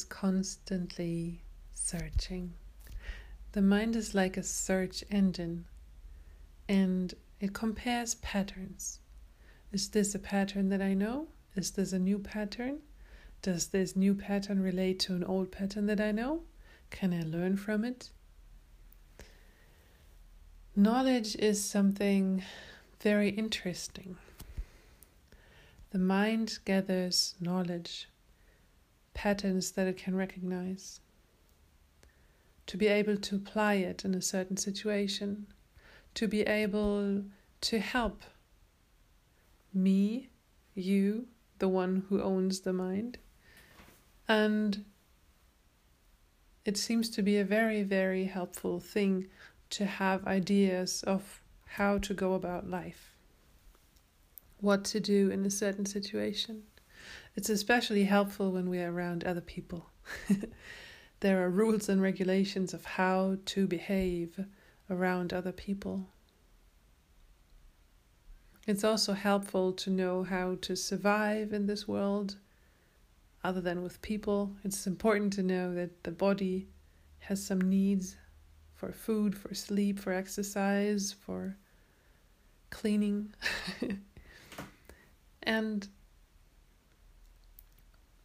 Is 0.00 0.04
constantly 0.04 1.42
searching. 1.74 2.54
The 3.52 3.60
mind 3.60 3.94
is 3.94 4.14
like 4.14 4.38
a 4.38 4.42
search 4.42 5.04
engine 5.10 5.66
and 6.66 7.12
it 7.38 7.52
compares 7.52 8.14
patterns. 8.14 9.00
Is 9.72 9.90
this 9.90 10.14
a 10.14 10.18
pattern 10.18 10.70
that 10.70 10.80
I 10.80 10.94
know? 10.94 11.28
Is 11.54 11.72
this 11.72 11.92
a 11.92 11.98
new 11.98 12.18
pattern? 12.18 12.78
Does 13.42 13.66
this 13.66 13.94
new 13.94 14.14
pattern 14.14 14.62
relate 14.62 15.00
to 15.00 15.12
an 15.12 15.22
old 15.22 15.52
pattern 15.52 15.84
that 15.84 16.00
I 16.00 16.12
know? 16.12 16.44
Can 16.88 17.12
I 17.12 17.20
learn 17.20 17.58
from 17.58 17.84
it? 17.84 18.08
Knowledge 20.74 21.36
is 21.36 21.62
something 21.62 22.42
very 23.02 23.28
interesting. 23.28 24.16
The 25.90 25.98
mind 25.98 26.60
gathers 26.64 27.34
knowledge 27.38 28.08
patterns 29.20 29.72
that 29.72 29.86
it 29.86 29.98
can 29.98 30.16
recognize, 30.16 30.98
to 32.66 32.78
be 32.78 32.86
able 32.86 33.18
to 33.18 33.36
apply 33.36 33.74
it 33.74 34.02
in 34.02 34.14
a 34.14 34.22
certain 34.22 34.56
situation, 34.56 35.46
to 36.14 36.26
be 36.26 36.40
able 36.40 37.22
to 37.60 37.78
help 37.78 38.22
me, 39.74 40.30
you, 40.74 41.26
the 41.58 41.68
one 41.68 42.02
who 42.08 42.22
owns 42.22 42.60
the 42.60 42.72
mind. 42.72 43.18
And 44.26 44.86
it 46.64 46.78
seems 46.78 47.10
to 47.10 47.20
be 47.20 47.36
a 47.36 47.44
very, 47.44 47.82
very 47.82 48.24
helpful 48.24 48.80
thing 48.80 49.26
to 49.68 49.84
have 49.84 50.26
ideas 50.26 51.02
of 51.02 51.42
how 51.66 51.98
to 51.98 52.14
go 52.14 52.32
about 52.32 52.70
life, 52.70 53.14
what 54.60 54.82
to 54.84 54.98
do 54.98 55.30
in 55.30 55.44
a 55.44 55.50
certain 55.50 55.84
situation. 55.84 56.62
It's 57.36 57.48
especially 57.48 58.04
helpful 58.04 58.50
when 58.50 58.68
we 58.68 58.80
are 58.80 58.92
around 58.92 59.24
other 59.24 59.40
people. 59.40 59.90
there 61.20 61.44
are 61.44 61.50
rules 61.50 61.88
and 61.88 62.02
regulations 62.02 62.74
of 62.74 62.84
how 62.84 63.36
to 63.46 63.66
behave 63.66 64.44
around 64.88 65.32
other 65.32 65.52
people. 65.52 66.08
It's 68.66 68.84
also 68.84 69.14
helpful 69.14 69.72
to 69.72 69.90
know 69.90 70.22
how 70.22 70.56
to 70.62 70.76
survive 70.76 71.52
in 71.52 71.66
this 71.66 71.88
world 71.88 72.36
other 73.42 73.60
than 73.60 73.82
with 73.82 74.02
people. 74.02 74.52
It's 74.64 74.86
important 74.86 75.32
to 75.34 75.42
know 75.42 75.74
that 75.74 76.04
the 76.04 76.10
body 76.10 76.68
has 77.20 77.42
some 77.44 77.60
needs 77.60 78.16
for 78.74 78.92
food, 78.92 79.36
for 79.36 79.54
sleep, 79.54 79.98
for 79.98 80.12
exercise, 80.12 81.12
for 81.12 81.56
cleaning. 82.70 83.32
and 85.42 85.88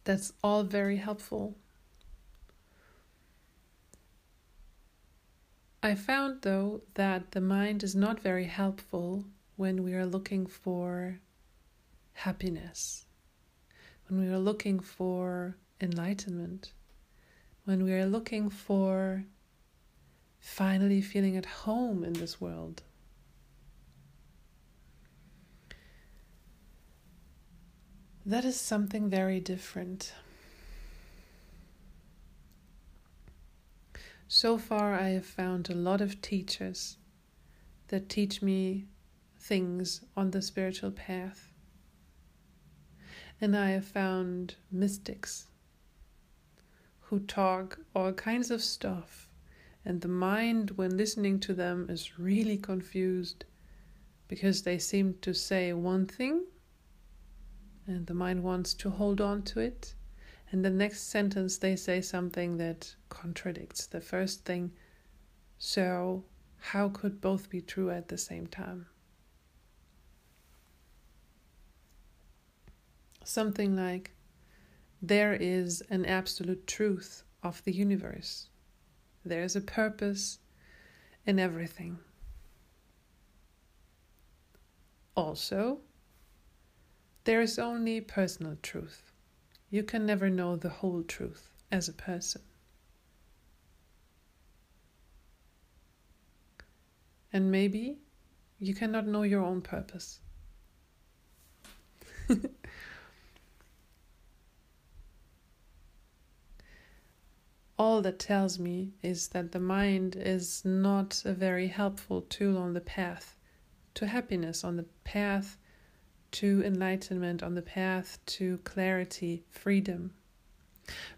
that's 0.06 0.32
all 0.42 0.62
very 0.62 0.96
helpful. 0.96 1.56
I 5.82 5.94
found, 5.94 6.42
though, 6.42 6.82
that 6.94 7.32
the 7.32 7.40
mind 7.40 7.82
is 7.82 7.94
not 7.94 8.20
very 8.20 8.44
helpful 8.44 9.24
when 9.56 9.82
we 9.82 9.94
are 9.94 10.06
looking 10.06 10.46
for 10.46 11.18
happiness, 12.12 13.04
when 14.08 14.20
we 14.20 14.32
are 14.32 14.38
looking 14.38 14.80
for 14.80 15.56
enlightenment, 15.80 16.72
when 17.64 17.84
we 17.84 17.92
are 17.92 18.06
looking 18.06 18.48
for 18.48 19.24
finally 20.38 21.02
feeling 21.02 21.36
at 21.36 21.46
home 21.46 22.04
in 22.04 22.12
this 22.14 22.40
world. 22.40 22.82
That 28.28 28.44
is 28.44 28.58
something 28.58 29.08
very 29.08 29.38
different. 29.38 30.12
So 34.26 34.58
far, 34.58 34.94
I 34.94 35.10
have 35.10 35.24
found 35.24 35.70
a 35.70 35.74
lot 35.74 36.00
of 36.00 36.20
teachers 36.20 36.96
that 37.86 38.08
teach 38.08 38.42
me 38.42 38.86
things 39.38 40.00
on 40.16 40.32
the 40.32 40.42
spiritual 40.42 40.90
path. 40.90 41.52
And 43.40 43.56
I 43.56 43.70
have 43.70 43.84
found 43.84 44.56
mystics 44.72 45.46
who 47.02 47.20
talk 47.20 47.78
all 47.94 48.12
kinds 48.12 48.50
of 48.50 48.60
stuff, 48.60 49.28
and 49.84 50.00
the 50.00 50.08
mind, 50.08 50.72
when 50.72 50.96
listening 50.96 51.38
to 51.40 51.54
them, 51.54 51.86
is 51.88 52.18
really 52.18 52.58
confused 52.58 53.44
because 54.26 54.62
they 54.62 54.78
seem 54.78 55.14
to 55.20 55.32
say 55.32 55.72
one 55.72 56.06
thing 56.06 56.42
and 57.86 58.06
the 58.06 58.14
mind 58.14 58.42
wants 58.42 58.74
to 58.74 58.90
hold 58.90 59.20
on 59.20 59.42
to 59.42 59.60
it. 59.60 59.94
And 60.50 60.64
the 60.64 60.70
next 60.70 61.02
sentence, 61.02 61.58
they 61.58 61.76
say 61.76 62.00
something 62.00 62.56
that 62.58 62.94
contradicts 63.08 63.86
the 63.86 64.00
first 64.00 64.44
thing. 64.44 64.72
So, 65.58 66.24
how 66.58 66.88
could 66.88 67.20
both 67.20 67.50
be 67.50 67.60
true 67.60 67.90
at 67.90 68.08
the 68.08 68.18
same 68.18 68.46
time? 68.46 68.86
Something 73.24 73.76
like, 73.76 74.12
there 75.02 75.34
is 75.34 75.82
an 75.90 76.06
absolute 76.06 76.66
truth 76.66 77.24
of 77.42 77.62
the 77.64 77.72
universe, 77.72 78.48
there 79.24 79.42
is 79.42 79.56
a 79.56 79.60
purpose 79.60 80.38
in 81.26 81.38
everything. 81.38 81.98
Also, 85.16 85.80
there 87.26 87.42
is 87.42 87.58
only 87.58 88.00
personal 88.00 88.56
truth. 88.62 89.12
You 89.68 89.82
can 89.82 90.06
never 90.06 90.30
know 90.30 90.54
the 90.54 90.68
whole 90.68 91.02
truth 91.02 91.50
as 91.72 91.88
a 91.88 91.92
person. 91.92 92.40
And 97.32 97.50
maybe 97.50 97.98
you 98.60 98.74
cannot 98.74 99.08
know 99.08 99.22
your 99.22 99.42
own 99.42 99.60
purpose. 99.60 100.20
All 107.78 108.00
that 108.02 108.20
tells 108.20 108.60
me 108.60 108.92
is 109.02 109.28
that 109.28 109.50
the 109.50 109.58
mind 109.60 110.14
is 110.14 110.64
not 110.64 111.22
a 111.24 111.32
very 111.34 111.66
helpful 111.66 112.22
tool 112.22 112.56
on 112.56 112.72
the 112.72 112.80
path 112.80 113.36
to 113.94 114.06
happiness, 114.06 114.62
on 114.62 114.76
the 114.76 114.86
path 115.02 115.58
to 116.32 116.62
enlightenment, 116.64 117.42
on 117.42 117.54
the 117.54 117.62
path 117.62 118.18
to 118.26 118.58
clarity, 118.58 119.44
freedom. 119.50 120.12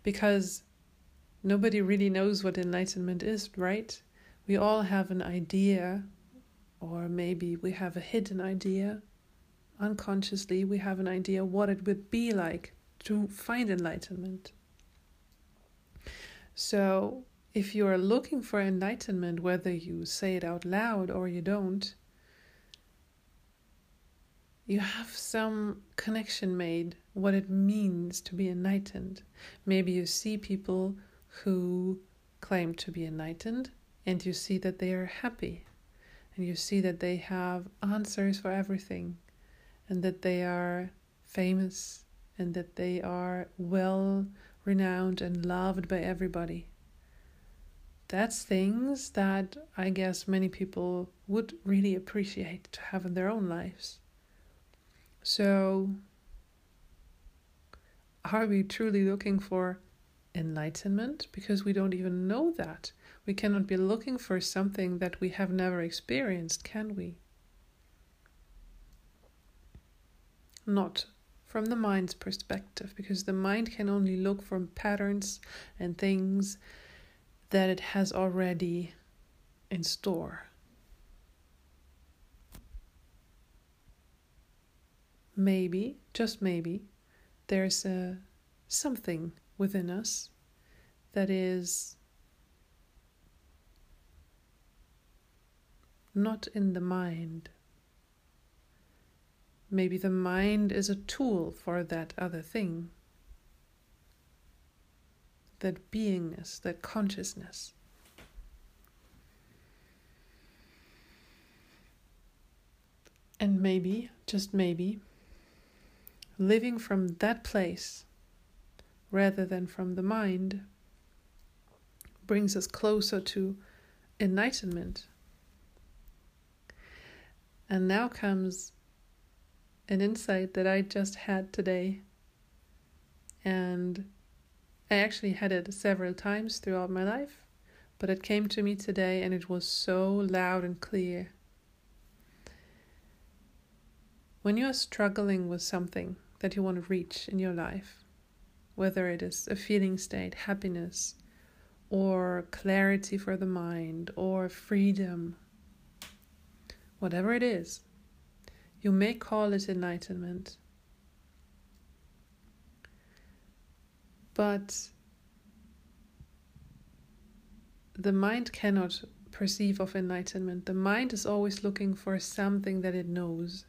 Because 0.02 0.62
nobody 1.42 1.80
really 1.80 2.10
knows 2.10 2.42
what 2.42 2.58
enlightenment 2.58 3.22
is, 3.22 3.50
right? 3.56 4.00
We 4.46 4.56
all 4.56 4.82
have 4.82 5.10
an 5.10 5.22
idea, 5.22 6.04
or 6.80 7.08
maybe 7.08 7.56
we 7.56 7.72
have 7.72 7.96
a 7.96 8.00
hidden 8.00 8.40
idea. 8.40 9.02
Unconsciously, 9.80 10.64
we 10.64 10.78
have 10.78 10.98
an 10.98 11.08
idea 11.08 11.44
what 11.44 11.68
it 11.68 11.86
would 11.86 12.10
be 12.10 12.32
like 12.32 12.74
to 13.00 13.28
find 13.28 13.70
enlightenment. 13.70 14.52
So, 16.54 17.24
if 17.54 17.74
you 17.74 17.86
are 17.86 17.98
looking 17.98 18.42
for 18.42 18.60
enlightenment, 18.60 19.40
whether 19.40 19.72
you 19.72 20.04
say 20.04 20.36
it 20.36 20.44
out 20.44 20.64
loud 20.64 21.10
or 21.10 21.28
you 21.28 21.40
don't, 21.40 21.94
you 24.68 24.80
have 24.80 25.08
some 25.08 25.80
connection 25.96 26.54
made 26.54 26.94
what 27.14 27.32
it 27.32 27.48
means 27.48 28.20
to 28.20 28.34
be 28.34 28.50
enlightened. 28.50 29.22
Maybe 29.64 29.92
you 29.92 30.04
see 30.04 30.36
people 30.36 30.94
who 31.42 31.98
claim 32.42 32.74
to 32.74 32.92
be 32.92 33.06
enlightened 33.06 33.70
and 34.04 34.24
you 34.24 34.34
see 34.34 34.58
that 34.58 34.78
they 34.78 34.92
are 34.92 35.06
happy 35.06 35.64
and 36.36 36.46
you 36.46 36.54
see 36.54 36.82
that 36.82 37.00
they 37.00 37.16
have 37.16 37.66
answers 37.82 38.38
for 38.38 38.52
everything 38.52 39.16
and 39.88 40.02
that 40.02 40.20
they 40.20 40.42
are 40.42 40.90
famous 41.24 42.04
and 42.36 42.52
that 42.52 42.76
they 42.76 43.00
are 43.00 43.48
well 43.56 44.26
renowned 44.66 45.22
and 45.22 45.46
loved 45.46 45.88
by 45.88 46.00
everybody. 46.00 46.68
That's 48.08 48.42
things 48.42 49.08
that 49.10 49.56
I 49.78 49.88
guess 49.88 50.28
many 50.28 50.50
people 50.50 51.10
would 51.26 51.54
really 51.64 51.94
appreciate 51.94 52.70
to 52.72 52.82
have 52.82 53.06
in 53.06 53.14
their 53.14 53.30
own 53.30 53.48
lives. 53.48 54.00
So, 55.22 55.90
are 58.24 58.46
we 58.46 58.62
truly 58.62 59.04
looking 59.04 59.38
for 59.38 59.80
enlightenment? 60.34 61.28
Because 61.32 61.64
we 61.64 61.72
don't 61.72 61.94
even 61.94 62.28
know 62.28 62.52
that. 62.52 62.92
We 63.26 63.34
cannot 63.34 63.66
be 63.66 63.76
looking 63.76 64.18
for 64.18 64.40
something 64.40 64.98
that 64.98 65.20
we 65.20 65.30
have 65.30 65.50
never 65.50 65.82
experienced, 65.82 66.64
can 66.64 66.94
we? 66.96 67.16
Not 70.66 71.06
from 71.46 71.66
the 71.66 71.76
mind's 71.76 72.14
perspective, 72.14 72.92
because 72.96 73.24
the 73.24 73.32
mind 73.32 73.72
can 73.72 73.88
only 73.88 74.16
look 74.16 74.42
for 74.42 74.60
patterns 74.60 75.40
and 75.78 75.96
things 75.96 76.58
that 77.50 77.70
it 77.70 77.80
has 77.80 78.12
already 78.12 78.92
in 79.70 79.82
store. 79.82 80.47
Maybe, 85.38 85.96
just 86.12 86.42
maybe, 86.42 86.82
there's 87.46 87.84
a 87.84 88.18
something 88.66 89.32
within 89.56 89.88
us 89.88 90.30
that 91.12 91.30
is 91.30 91.96
not 96.14 96.48
in 96.54 96.72
the 96.72 96.80
mind. 96.80 97.48
Maybe 99.70 99.96
the 99.96 100.10
mind 100.10 100.72
is 100.72 100.90
a 100.90 100.96
tool 100.96 101.52
for 101.52 101.84
that 101.84 102.12
other 102.18 102.42
thing, 102.42 102.90
that 105.60 105.90
beingness, 105.90 106.60
that 106.62 106.82
consciousness. 106.82 107.74
And 113.40 113.62
maybe, 113.62 114.10
just 114.26 114.52
maybe, 114.52 114.98
living 116.38 116.78
from 116.78 117.08
that 117.18 117.42
place 117.42 118.04
rather 119.10 119.44
than 119.44 119.66
from 119.66 119.94
the 119.94 120.02
mind 120.02 120.60
brings 122.26 122.54
us 122.54 122.66
closer 122.66 123.20
to 123.20 123.56
enlightenment. 124.20 125.06
And 127.68 127.88
now 127.88 128.08
comes 128.08 128.72
an 129.88 130.00
insight 130.00 130.54
that 130.54 130.66
I 130.66 130.82
just 130.82 131.14
had 131.16 131.52
today. 131.52 132.02
And 133.44 134.04
I 134.90 134.96
actually 134.96 135.32
had 135.32 135.52
it 135.52 135.72
several 135.72 136.14
times 136.14 136.58
throughout 136.58 136.90
my 136.90 137.04
life, 137.04 137.42
but 137.98 138.10
it 138.10 138.22
came 138.22 138.48
to 138.48 138.62
me 138.62 138.74
today 138.74 139.22
and 139.22 139.34
it 139.34 139.48
was 139.48 139.66
so 139.66 140.12
loud 140.12 140.64
and 140.64 140.80
clear. 140.80 141.32
When 144.42 144.56
you 144.56 144.66
are 144.66 144.74
struggling 144.74 145.48
with 145.48 145.62
something 145.62 146.16
that 146.40 146.56
you 146.56 146.62
want 146.62 146.76
to 146.76 146.88
reach 146.88 147.28
in 147.28 147.38
your 147.38 147.52
life, 147.52 148.04
whether 148.74 149.08
it 149.08 149.22
is 149.22 149.48
a 149.50 149.56
feeling 149.56 149.98
state, 149.98 150.34
happiness, 150.34 151.14
or 151.90 152.46
clarity 152.50 153.18
for 153.18 153.36
the 153.36 153.46
mind, 153.46 154.10
or 154.16 154.48
freedom, 154.48 155.36
whatever 156.98 157.32
it 157.32 157.42
is, 157.42 157.80
you 158.80 158.92
may 158.92 159.14
call 159.14 159.52
it 159.52 159.68
enlightenment. 159.68 160.56
But 164.34 164.88
the 167.94 168.12
mind 168.12 168.52
cannot 168.52 169.02
perceive 169.32 169.80
of 169.80 169.96
enlightenment. 169.96 170.66
The 170.66 170.74
mind 170.74 171.12
is 171.12 171.26
always 171.26 171.64
looking 171.64 171.94
for 171.94 172.18
something 172.20 172.82
that 172.82 172.94
it 172.94 173.08
knows. 173.08 173.64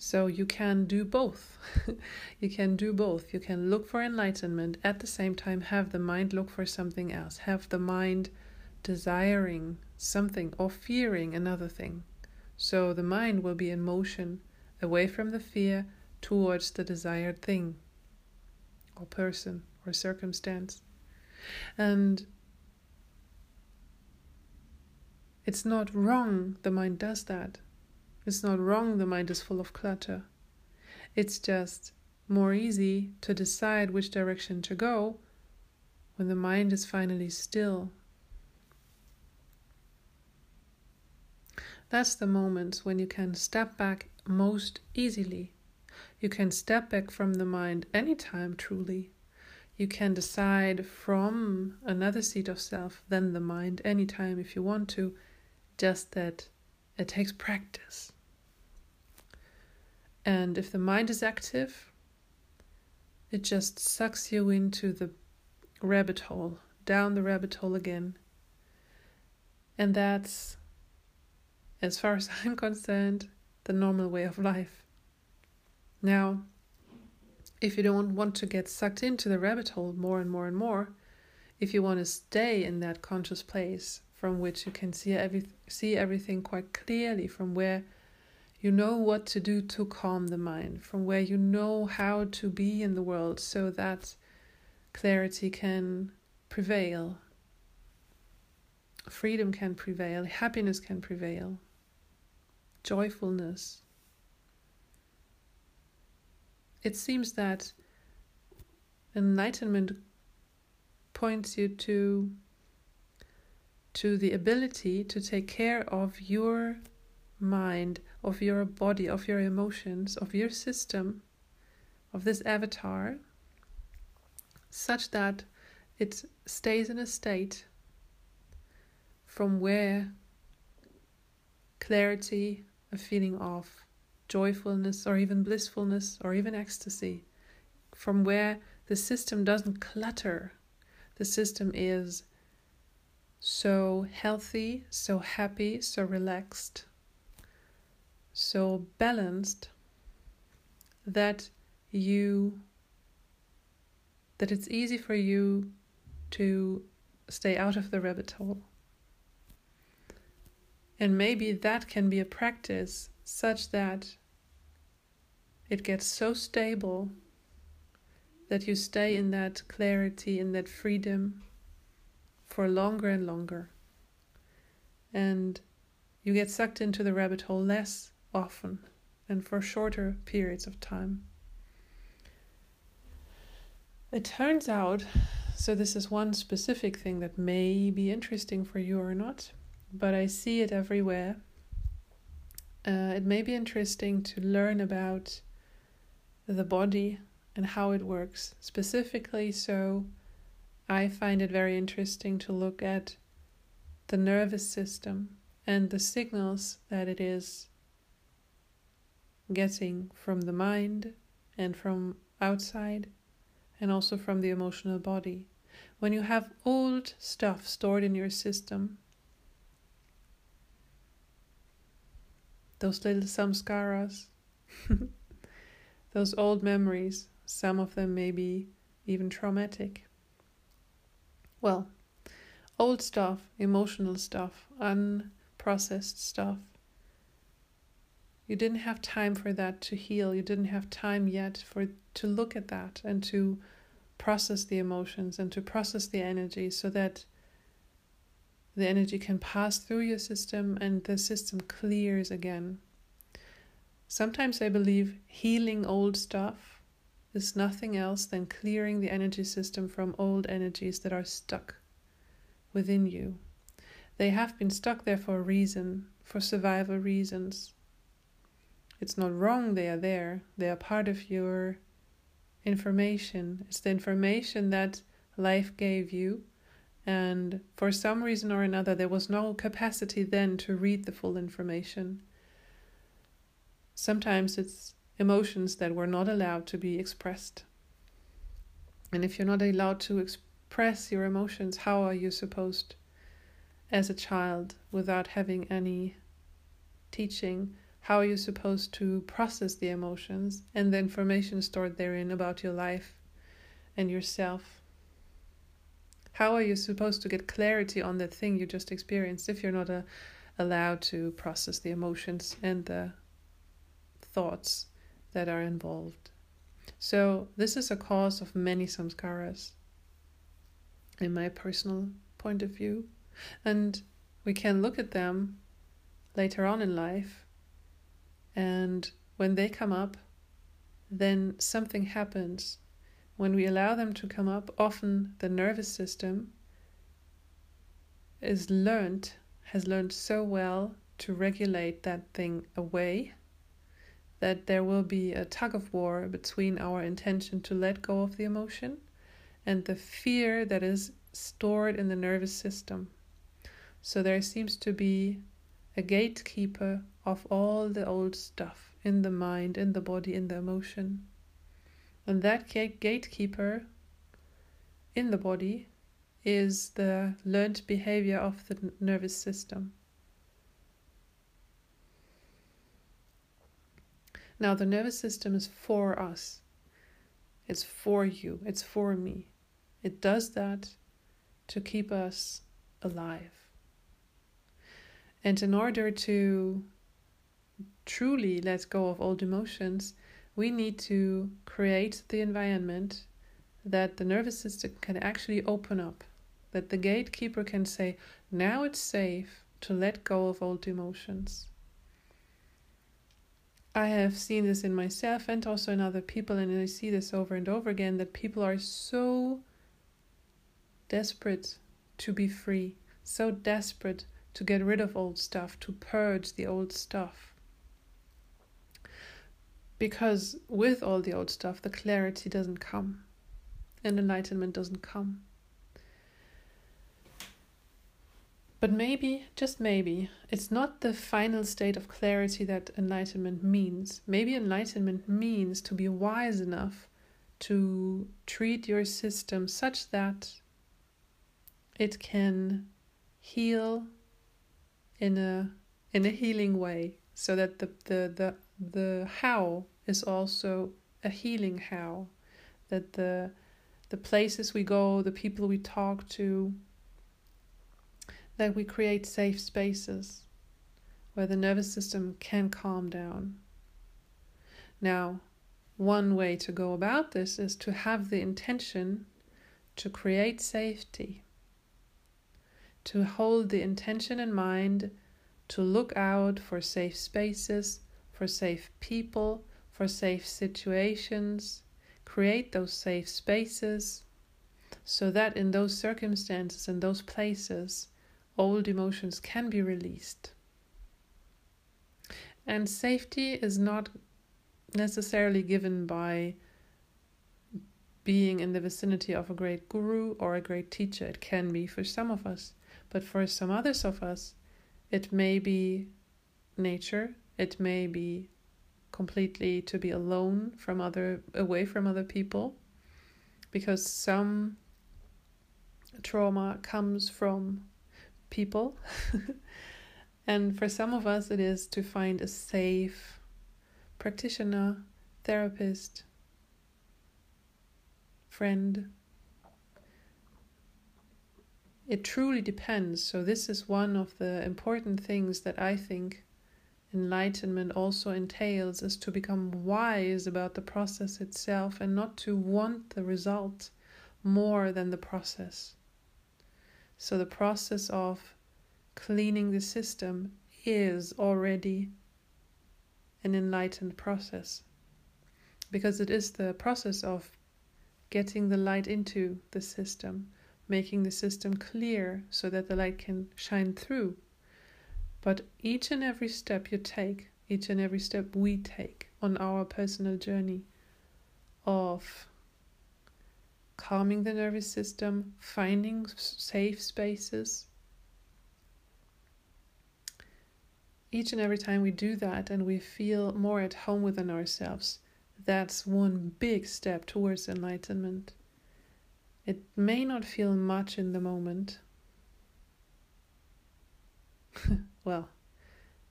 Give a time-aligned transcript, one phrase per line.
[0.00, 1.58] So you can do both.
[2.40, 3.34] you can do both.
[3.34, 7.12] You can look for enlightenment, at the same time, have the mind look for something
[7.12, 8.30] else, have the mind
[8.84, 12.04] desiring something or fearing another thing.
[12.56, 14.40] So the mind will be in motion
[14.80, 15.86] away from the fear
[16.22, 17.74] towards the desired thing
[18.94, 20.82] or person or circumstance.
[21.76, 22.24] And
[25.44, 27.58] it's not wrong the mind does that.
[28.28, 30.24] It's not wrong the mind is full of clutter.
[31.16, 31.92] It's just
[32.28, 35.16] more easy to decide which direction to go
[36.16, 37.90] when the mind is finally still
[41.88, 45.54] That's the moment when you can step back most easily.
[46.20, 49.10] You can step back from the mind anytime, truly.
[49.78, 54.90] You can decide from another seat of self than the mind anytime if you want
[54.90, 55.16] to,
[55.78, 56.48] just that
[56.98, 58.12] it takes practice.
[60.28, 61.90] And if the mind is active,
[63.30, 65.08] it just sucks you into the
[65.80, 68.18] rabbit hole, down the rabbit hole again.
[69.78, 70.58] And that's
[71.80, 73.28] as far as I'm concerned,
[73.64, 74.84] the normal way of life.
[76.02, 76.42] Now,
[77.62, 80.58] if you don't want to get sucked into the rabbit hole more and more and
[80.58, 80.92] more,
[81.58, 85.46] if you want to stay in that conscious place from which you can see every
[85.68, 87.84] see everything quite clearly, from where
[88.60, 92.50] you know what to do to calm the mind, from where you know how to
[92.50, 94.16] be in the world so that
[94.92, 96.10] clarity can
[96.48, 97.18] prevail,
[99.08, 101.58] freedom can prevail, happiness can prevail.
[102.82, 103.82] Joyfulness.
[106.82, 107.72] It seems that
[109.14, 109.92] enlightenment
[111.12, 112.30] points you to
[113.94, 116.76] to the ability to take care of your
[117.40, 121.22] mind, of your body, of your emotions, of your system,
[122.12, 123.16] of this avatar,
[124.70, 125.44] such that
[125.98, 127.66] it stays in a state
[129.26, 130.12] from where
[131.80, 133.84] clarity, a feeling of
[134.28, 137.24] joyfulness or even blissfulness or even ecstasy,
[137.94, 140.52] from where the system doesn't clutter.
[141.16, 142.24] The system is
[143.40, 146.84] so healthy, so happy, so relaxed,
[148.38, 149.68] so balanced
[151.04, 151.50] that
[151.90, 152.60] you
[154.38, 155.72] that it's easy for you
[156.30, 156.84] to
[157.28, 158.62] stay out of the rabbit hole.
[161.00, 164.14] And maybe that can be a practice such that
[165.68, 167.10] it gets so stable
[168.48, 171.42] that you stay in that clarity, in that freedom
[172.46, 173.70] for longer and longer.
[175.12, 175.60] And
[176.22, 178.78] you get sucked into the rabbit hole less often
[179.28, 181.24] and for shorter periods of time.
[184.10, 185.04] It turns out,
[185.54, 189.52] so this is one specific thing that may be interesting for you or not
[189.92, 191.36] but I see it everywhere.
[192.86, 195.40] Uh, it may be interesting to learn about
[196.46, 197.18] the body
[197.56, 199.52] and how it works specifically.
[199.52, 200.06] So,
[200.88, 203.16] I find it very interesting to look at
[204.06, 207.67] the nervous system and the signals that it is
[209.52, 211.14] getting from the mind
[211.56, 213.08] and from outside
[213.80, 215.46] and also from the emotional body.
[215.98, 218.98] When you have old stuff stored in your system,
[222.78, 224.26] those little samskaras,
[226.12, 228.68] those old memories, some of them may be
[229.06, 230.04] even traumatic.
[231.60, 231.88] Well,
[232.78, 236.58] old stuff, emotional stuff, unprocessed stuff.
[238.48, 240.34] You didn't have time for that to heal.
[240.34, 243.58] You didn't have time yet for to look at that and to
[244.16, 247.26] process the emotions and to process the energy so that
[248.74, 252.78] the energy can pass through your system and the system clears again.
[254.06, 256.80] Sometimes I believe healing old stuff
[257.34, 261.74] is nothing else than clearing the energy system from old energies that are stuck
[262.72, 263.38] within you.
[264.16, 267.74] They have been stuck there for a reason, for survival reasons.
[269.00, 271.78] It's not wrong they are there, they are part of your
[272.64, 273.64] information.
[273.68, 275.02] It's the information that
[275.36, 276.42] life gave you,
[277.06, 281.36] and for some reason or another, there was no capacity then to read the full
[281.36, 282.22] information.
[283.94, 287.64] Sometimes it's emotions that were not allowed to be expressed.
[289.12, 292.94] And if you're not allowed to express, your emotions, how are you supposed,
[293.90, 296.16] as a child, without having any
[297.10, 297.74] teaching,
[298.08, 302.72] how are you supposed to process the emotions and the information stored therein about your
[302.72, 303.14] life
[303.98, 304.80] and yourself?
[306.32, 309.72] How are you supposed to get clarity on the thing you just experienced if you're
[309.72, 310.02] not a, uh,
[310.58, 313.12] allowed to process the emotions and the
[314.22, 314.86] thoughts
[315.34, 316.30] that are involved?
[316.98, 319.72] So, this is a cause of many samskaras
[321.20, 323.04] in my personal point of view.
[323.66, 324.00] And
[324.46, 325.58] we can look at them
[326.34, 327.44] later on in life,
[328.58, 330.16] and when they come up,
[331.08, 332.78] then something happens.
[333.36, 336.52] When we allow them to come up, often the nervous system
[338.42, 339.32] is learned,
[339.66, 343.34] has learned so well to regulate that thing away
[344.40, 348.36] that there will be a tug of war between our intention to let go of
[348.36, 348.98] the emotion
[349.66, 353.08] and the fear that is stored in the nervous system.
[354.02, 355.42] So there seems to be
[355.98, 360.54] a gatekeeper of all the old stuff in the mind, in the body, in the
[360.54, 361.26] emotion.
[362.24, 363.82] And that gatekeeper
[365.16, 365.88] in the body
[366.44, 369.92] is the learned behavior of the nervous system.
[374.60, 376.60] Now, the nervous system is for us,
[377.66, 379.48] it's for you, it's for me.
[380.04, 380.90] It does that
[381.66, 382.62] to keep us
[383.02, 383.57] alive.
[385.44, 386.84] And in order to
[388.04, 390.14] truly let go of old emotions,
[390.56, 393.24] we need to create the environment
[393.84, 396.24] that the nervous system can actually open up,
[396.72, 398.16] that the gatekeeper can say,
[398.50, 401.66] now it's safe to let go of old emotions.
[403.94, 407.32] I have seen this in myself and also in other people, and I see this
[407.32, 409.60] over and over again that people are so
[411.08, 411.78] desperate
[412.18, 414.26] to be free, so desperate
[414.58, 417.54] to get rid of old stuff, to purge the old stuff.
[420.00, 423.22] Because with all the old stuff, the clarity doesn't come
[424.02, 425.42] and enlightenment doesn't come.
[428.80, 434.22] But maybe, just maybe, it's not the final state of clarity that enlightenment means.
[434.26, 437.06] Maybe enlightenment means to be wise enough
[437.60, 440.50] to treat your system such that
[441.96, 442.88] it can
[443.40, 444.08] heal
[445.18, 445.70] in a
[446.12, 448.54] in a healing way so that the the the,
[448.90, 450.90] the how is also
[451.24, 452.26] a healing how.
[452.88, 453.50] That the
[454.08, 456.72] the places we go the people we talk to
[458.56, 460.42] that we create safe spaces
[461.34, 463.54] where the nervous system can calm down.
[465.00, 465.40] Now
[465.96, 469.26] one way to go about this is to have the intention
[469.96, 471.42] to create safety
[473.08, 475.10] to hold the intention in mind
[475.66, 478.00] to look out for safe spaces,
[478.32, 481.82] for safe people, for safe situations,
[482.26, 484.24] create those safe spaces
[485.04, 488.08] so that in those circumstances, in those places,
[488.58, 490.52] old emotions can be released.
[492.66, 494.10] And safety is not
[494.94, 496.56] necessarily given by
[498.24, 501.24] being in the vicinity of a great guru or a great teacher.
[501.24, 502.74] It can be for some of us.
[503.10, 504.54] But for some others of us,
[505.10, 506.08] it may be
[506.76, 508.50] nature, it may be
[509.10, 512.76] completely to be alone from other away from other people
[513.70, 514.76] because some
[516.22, 517.84] trauma comes from
[518.50, 518.96] people.
[520.46, 523.40] and for some of us, it is to find a safe
[524.18, 525.02] practitioner,
[525.44, 526.24] therapist,
[528.48, 529.10] friend.
[532.08, 533.22] It truly depends.
[533.22, 536.44] So, this is one of the important things that I think
[537.14, 543.10] enlightenment also entails is to become wise about the process itself and not to want
[543.10, 543.90] the result
[544.42, 545.94] more than the process.
[547.16, 548.54] So the process of
[549.14, 550.52] cleaning the system
[550.84, 552.10] is already
[553.42, 554.82] an enlightened process
[555.90, 557.50] because it is the process of
[558.30, 560.48] getting the light into the system,
[560.88, 564.36] making the system clear so that the light can shine through.
[565.40, 569.84] But each and every step you take, each and every step we take on our
[569.84, 570.82] personal journey
[571.84, 572.46] of
[573.96, 577.86] calming the nervous system, finding safe spaces.
[581.30, 585.18] Each and every time we do that and we feel more at home within ourselves,
[585.64, 588.52] that's one big step towards enlightenment.
[589.68, 591.98] It may not feel much in the moment.
[595.24, 595.50] well,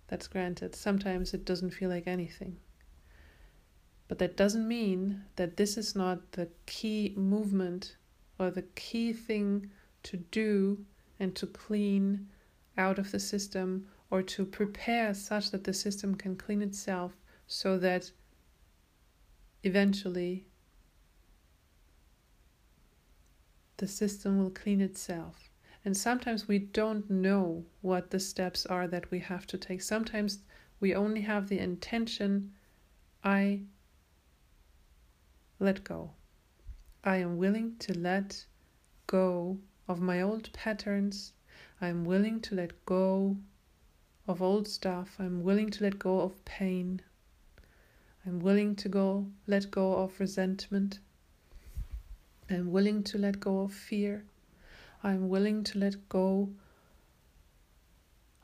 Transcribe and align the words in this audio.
that's 0.07 0.27
granted. 0.27 0.73
Sometimes 0.73 1.35
it 1.35 1.45
doesn't 1.45 1.69
feel 1.69 1.91
like 1.91 2.07
anything. 2.07 2.57
But 4.07 4.17
that 4.17 4.37
doesn't 4.37 4.67
mean 4.67 5.25
that 5.35 5.55
this 5.55 5.77
is 5.77 5.95
not 5.95 6.31
the 6.31 6.49
key 6.65 7.13
movement 7.15 7.97
or 8.39 8.49
the 8.49 8.63
key 8.73 9.13
thing 9.13 9.69
to 10.01 10.17
do 10.17 10.83
and 11.19 11.35
to 11.35 11.45
clean 11.45 12.27
out 12.75 12.97
of 12.97 13.11
the 13.11 13.19
system 13.19 13.87
or 14.09 14.23
to 14.23 14.47
prepare 14.47 15.13
such 15.13 15.51
that 15.51 15.63
the 15.63 15.75
system 15.75 16.15
can 16.15 16.35
clean 16.35 16.63
itself 16.63 17.15
so 17.45 17.77
that 17.77 18.09
eventually 19.63 20.46
the 23.77 23.87
system 23.87 24.37
will 24.37 24.49
clean 24.49 24.81
itself. 24.81 25.49
And 25.85 25.95
sometimes 25.95 26.47
we 26.47 26.59
don't 26.59 27.09
know 27.09 27.63
what 27.81 28.09
the 28.09 28.19
steps 28.19 28.65
are 28.65 28.87
that 28.87 29.09
we 29.09 29.19
have 29.19 29.47
to 29.47 29.57
take. 29.57 29.81
Sometimes 29.81 30.39
we 30.79 30.93
only 30.93 31.21
have 31.21 31.47
the 31.47 31.59
intention 31.59 32.53
I 33.23 33.61
let 35.59 35.83
go. 35.83 36.11
I 37.03 37.17
am 37.17 37.37
willing 37.37 37.77
to 37.79 37.97
let 37.97 38.45
go 39.07 39.59
of 39.87 40.01
my 40.01 40.21
old 40.21 40.51
patterns. 40.53 41.33
I'm 41.79 42.03
willing 42.03 42.41
to 42.41 42.55
let 42.55 42.85
go 42.85 43.37
of 44.27 44.41
old 44.41 44.67
stuff. 44.67 45.15
I'm 45.19 45.41
willing 45.43 45.69
to 45.71 45.83
let 45.83 45.97
go 45.97 46.19
of 46.19 46.43
pain. 46.43 47.01
I'm 48.25 48.39
willing 48.39 48.75
to 48.75 48.89
go 48.89 49.27
let 49.45 49.71
go 49.71 49.93
of 49.93 50.19
resentment. 50.19 50.99
I'm 52.49 52.71
willing 52.71 53.03
to 53.03 53.17
let 53.17 53.39
go 53.39 53.61
of 53.61 53.73
fear. 53.73 54.25
I'm 55.03 55.29
willing 55.29 55.63
to 55.65 55.79
let 55.79 56.07
go 56.09 56.49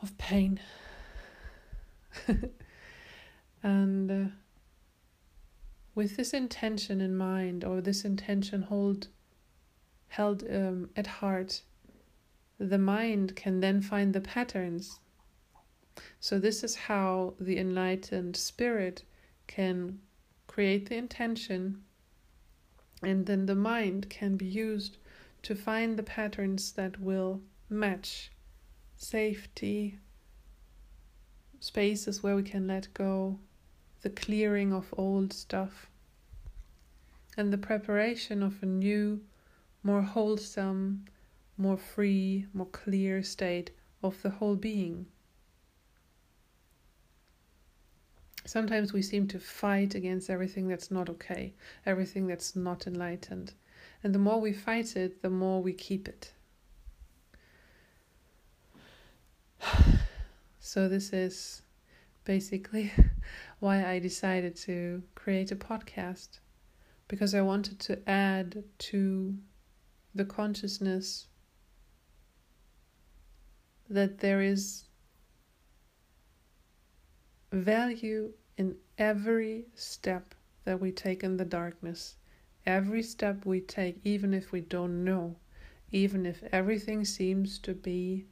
of 0.02 0.18
pain. 0.18 0.60
and 3.64 4.12
uh, 4.12 4.30
with 5.96 6.18
this 6.18 6.34
intention 6.34 7.02
in 7.02 7.16
mind 7.16 7.64
or 7.64 7.82
this 7.82 8.04
intention 8.04 8.64
hold 8.64 9.08
held 10.08 10.44
um, 10.50 10.90
at 10.96 11.08
heart 11.08 11.62
the 12.60 12.78
mind 12.78 13.36
can 13.36 13.62
then 13.62 13.82
find 13.82 14.14
the 14.14 14.22
patterns 14.22 15.00
so 16.20 16.40
this 16.40 16.64
is 16.64 16.76
how 16.76 17.34
the 17.40 17.58
enlightened 17.58 18.36
spirit 18.36 19.04
can 19.48 20.00
create 20.48 20.90
the 20.90 20.96
intention 20.96 21.82
and 23.04 23.26
then 23.26 23.46
the 23.46 23.56
mind 23.56 24.10
can 24.10 24.38
be 24.38 24.46
used 24.46 24.98
to 25.44 25.56
find 25.56 25.98
the 25.98 26.04
patterns 26.04 26.72
that 26.74 27.00
will 27.00 27.42
match 27.70 28.32
safety 28.96 29.98
spaces 31.60 32.22
where 32.22 32.36
we 32.36 32.44
can 32.44 32.68
let 32.68 32.94
go 32.94 33.40
the 34.04 34.10
clearing 34.10 34.74
of 34.74 34.94
old 34.98 35.32
stuff, 35.32 35.90
and 37.38 37.54
the 37.54 37.58
preparation 37.58 38.44
of 38.44 38.62
a 38.62 38.66
new, 38.66 39.22
more 39.82 40.02
wholesome, 40.02 41.06
more 41.58 41.78
free, 41.78 42.46
more 42.54 42.68
clear 42.68 43.24
state 43.24 43.72
of 44.04 44.22
the 44.22 44.30
whole 44.30 44.58
being. 44.58 45.06
Sometimes 48.46 48.92
we 48.92 49.02
seem 49.02 49.28
to 49.30 49.40
fight 49.40 49.96
against 49.96 50.30
everything 50.30 50.68
that's 50.68 50.92
not 50.92 51.10
okay, 51.10 51.54
everything 51.86 52.28
that's 52.28 52.56
not 52.56 52.86
enlightened. 52.88 53.54
And 54.04 54.14
the 54.14 54.20
more 54.20 54.42
we 54.42 54.52
fight 54.52 54.96
it, 54.98 55.22
the 55.22 55.30
more 55.30 55.62
we 55.62 55.74
keep 55.74 56.08
it. 56.08 56.32
So, 60.66 60.88
this 60.88 61.12
is 61.12 61.62
basically 62.24 62.92
why 63.60 63.86
I 63.86 64.00
decided 64.00 64.56
to 64.58 65.04
create 65.14 65.52
a 65.52 65.58
podcast 65.58 66.40
because 67.10 67.36
I 67.36 67.42
wanted 67.42 67.80
to 67.82 68.10
add 68.10 68.64
to 68.80 69.38
the 70.16 70.26
consciousness 70.26 71.28
that 73.90 74.20
there 74.20 74.42
is 74.42 74.86
value 77.54 78.34
in 78.58 78.76
every 78.98 79.66
step 79.76 80.34
that 80.66 80.80
we 80.80 80.92
take 80.92 81.24
in 81.24 81.38
the 81.38 81.46
darkness. 81.46 82.16
Every 82.66 83.04
step 83.04 83.46
we 83.46 83.62
take, 83.62 84.00
even 84.04 84.34
if 84.34 84.52
we 84.52 84.62
don't 84.62 85.04
know, 85.04 85.36
even 85.92 86.26
if 86.26 86.44
everything 86.52 87.06
seems 87.06 87.60
to 87.60 87.74
be 87.74 88.26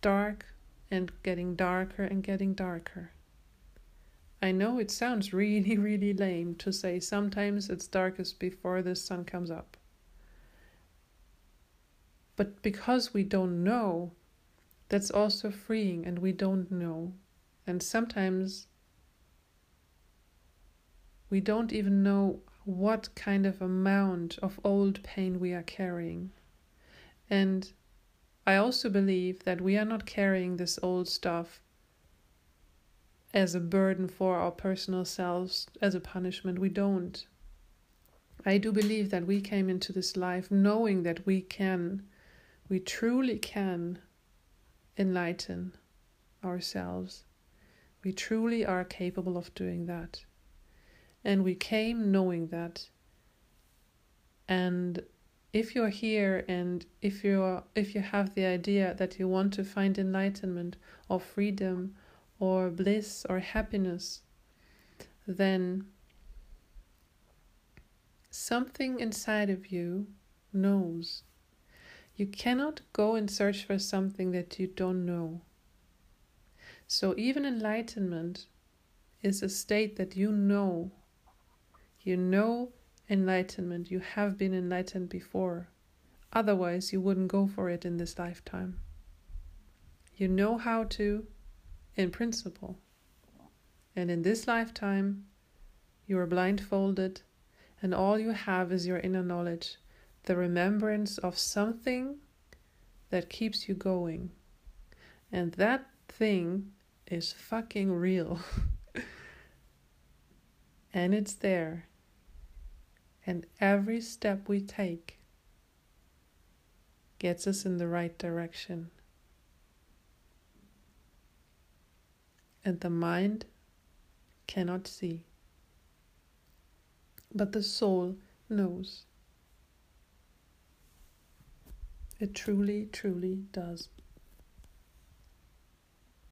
dark 0.00 0.44
and 0.90 1.10
getting 1.22 1.54
darker 1.54 2.04
and 2.04 2.22
getting 2.22 2.54
darker. 2.54 3.12
I 4.42 4.52
know 4.52 4.78
it 4.78 4.90
sounds 4.90 5.32
really, 5.32 5.78
really 5.78 6.12
lame 6.12 6.54
to 6.56 6.72
say 6.72 7.00
sometimes 7.00 7.70
it's 7.70 7.86
darkest 7.86 8.38
before 8.38 8.82
the 8.82 8.94
sun 8.94 9.24
comes 9.24 9.50
up. 9.50 9.76
But 12.36 12.62
because 12.62 13.12
we 13.12 13.24
don't 13.24 13.64
know, 13.64 14.12
that's 14.88 15.10
also 15.10 15.50
freeing, 15.50 16.06
and 16.06 16.20
we 16.20 16.32
don't 16.32 16.70
know. 16.70 17.12
And 17.68 17.82
sometimes 17.82 18.66
we 21.28 21.38
don't 21.38 21.70
even 21.70 22.02
know 22.02 22.40
what 22.64 23.14
kind 23.14 23.44
of 23.44 23.60
amount 23.60 24.38
of 24.38 24.58
old 24.64 25.02
pain 25.02 25.38
we 25.38 25.52
are 25.52 25.62
carrying. 25.62 26.30
And 27.28 27.70
I 28.46 28.56
also 28.56 28.88
believe 28.88 29.44
that 29.44 29.60
we 29.60 29.76
are 29.76 29.84
not 29.84 30.06
carrying 30.06 30.56
this 30.56 30.78
old 30.82 31.08
stuff 31.08 31.60
as 33.34 33.54
a 33.54 33.60
burden 33.60 34.08
for 34.08 34.38
our 34.38 34.50
personal 34.50 35.04
selves, 35.04 35.66
as 35.82 35.94
a 35.94 36.00
punishment. 36.00 36.58
We 36.58 36.70
don't. 36.70 37.26
I 38.46 38.56
do 38.56 38.72
believe 38.72 39.10
that 39.10 39.26
we 39.26 39.42
came 39.42 39.68
into 39.68 39.92
this 39.92 40.16
life 40.16 40.50
knowing 40.50 41.02
that 41.02 41.26
we 41.26 41.42
can, 41.42 42.02
we 42.70 42.80
truly 42.80 43.38
can 43.38 43.98
enlighten 44.96 45.74
ourselves. 46.42 47.24
We 48.04 48.12
truly 48.12 48.64
are 48.64 48.84
capable 48.84 49.36
of 49.36 49.54
doing 49.54 49.86
that. 49.86 50.24
And 51.24 51.44
we 51.44 51.54
came 51.54 52.12
knowing 52.12 52.48
that. 52.48 52.88
And 54.48 55.02
if 55.52 55.74
you're 55.74 55.88
here 55.88 56.44
and 56.48 56.86
if 57.02 57.24
you're 57.24 57.64
if 57.74 57.94
you 57.94 58.00
have 58.00 58.34
the 58.34 58.44
idea 58.44 58.94
that 58.94 59.18
you 59.18 59.26
want 59.26 59.52
to 59.54 59.64
find 59.64 59.98
enlightenment 59.98 60.76
or 61.08 61.18
freedom 61.18 61.94
or 62.38 62.70
bliss 62.70 63.26
or 63.28 63.40
happiness 63.40 64.20
then 65.26 65.86
Something 68.30 69.00
inside 69.00 69.50
of 69.50 69.72
you 69.72 70.06
knows. 70.52 71.22
You 72.14 72.26
cannot 72.26 72.82
go 72.92 73.14
and 73.14 73.30
search 73.30 73.64
for 73.64 73.78
something 73.78 74.32
that 74.32 74.58
you 74.58 74.66
don't 74.66 75.04
know. 75.06 75.40
So, 76.90 77.14
even 77.18 77.44
enlightenment 77.44 78.46
is 79.22 79.42
a 79.42 79.48
state 79.50 79.96
that 79.96 80.16
you 80.16 80.32
know. 80.32 80.90
You 82.00 82.16
know 82.16 82.72
enlightenment, 83.10 83.90
you 83.90 84.00
have 84.00 84.38
been 84.38 84.54
enlightened 84.54 85.10
before. 85.10 85.68
Otherwise, 86.32 86.90
you 86.90 87.02
wouldn't 87.02 87.28
go 87.28 87.46
for 87.46 87.68
it 87.68 87.84
in 87.84 87.98
this 87.98 88.18
lifetime. 88.18 88.80
You 90.16 90.28
know 90.28 90.56
how 90.56 90.84
to, 90.84 91.26
in 91.94 92.10
principle. 92.10 92.78
And 93.94 94.10
in 94.10 94.22
this 94.22 94.48
lifetime, 94.48 95.26
you 96.06 96.18
are 96.18 96.26
blindfolded, 96.26 97.20
and 97.82 97.94
all 97.94 98.18
you 98.18 98.30
have 98.30 98.72
is 98.72 98.86
your 98.86 98.98
inner 98.98 99.22
knowledge, 99.22 99.76
the 100.22 100.36
remembrance 100.36 101.18
of 101.18 101.38
something 101.38 102.16
that 103.10 103.28
keeps 103.28 103.68
you 103.68 103.74
going. 103.74 104.30
And 105.30 105.52
that 105.52 105.86
thing 106.08 106.72
is 107.10 107.32
fucking 107.32 107.92
real. 107.92 108.40
and 110.94 111.14
it's 111.14 111.34
there. 111.34 111.86
And 113.26 113.46
every 113.60 114.00
step 114.00 114.48
we 114.48 114.60
take 114.60 115.18
gets 117.18 117.46
us 117.46 117.64
in 117.64 117.78
the 117.78 117.88
right 117.88 118.16
direction. 118.18 118.90
And 122.64 122.80
the 122.80 122.90
mind 122.90 123.46
cannot 124.46 124.86
see, 124.86 125.24
but 127.34 127.52
the 127.52 127.62
soul 127.62 128.16
knows. 128.48 129.04
It 132.20 132.34
truly, 132.34 132.88
truly 132.90 133.36
does. 133.52 133.88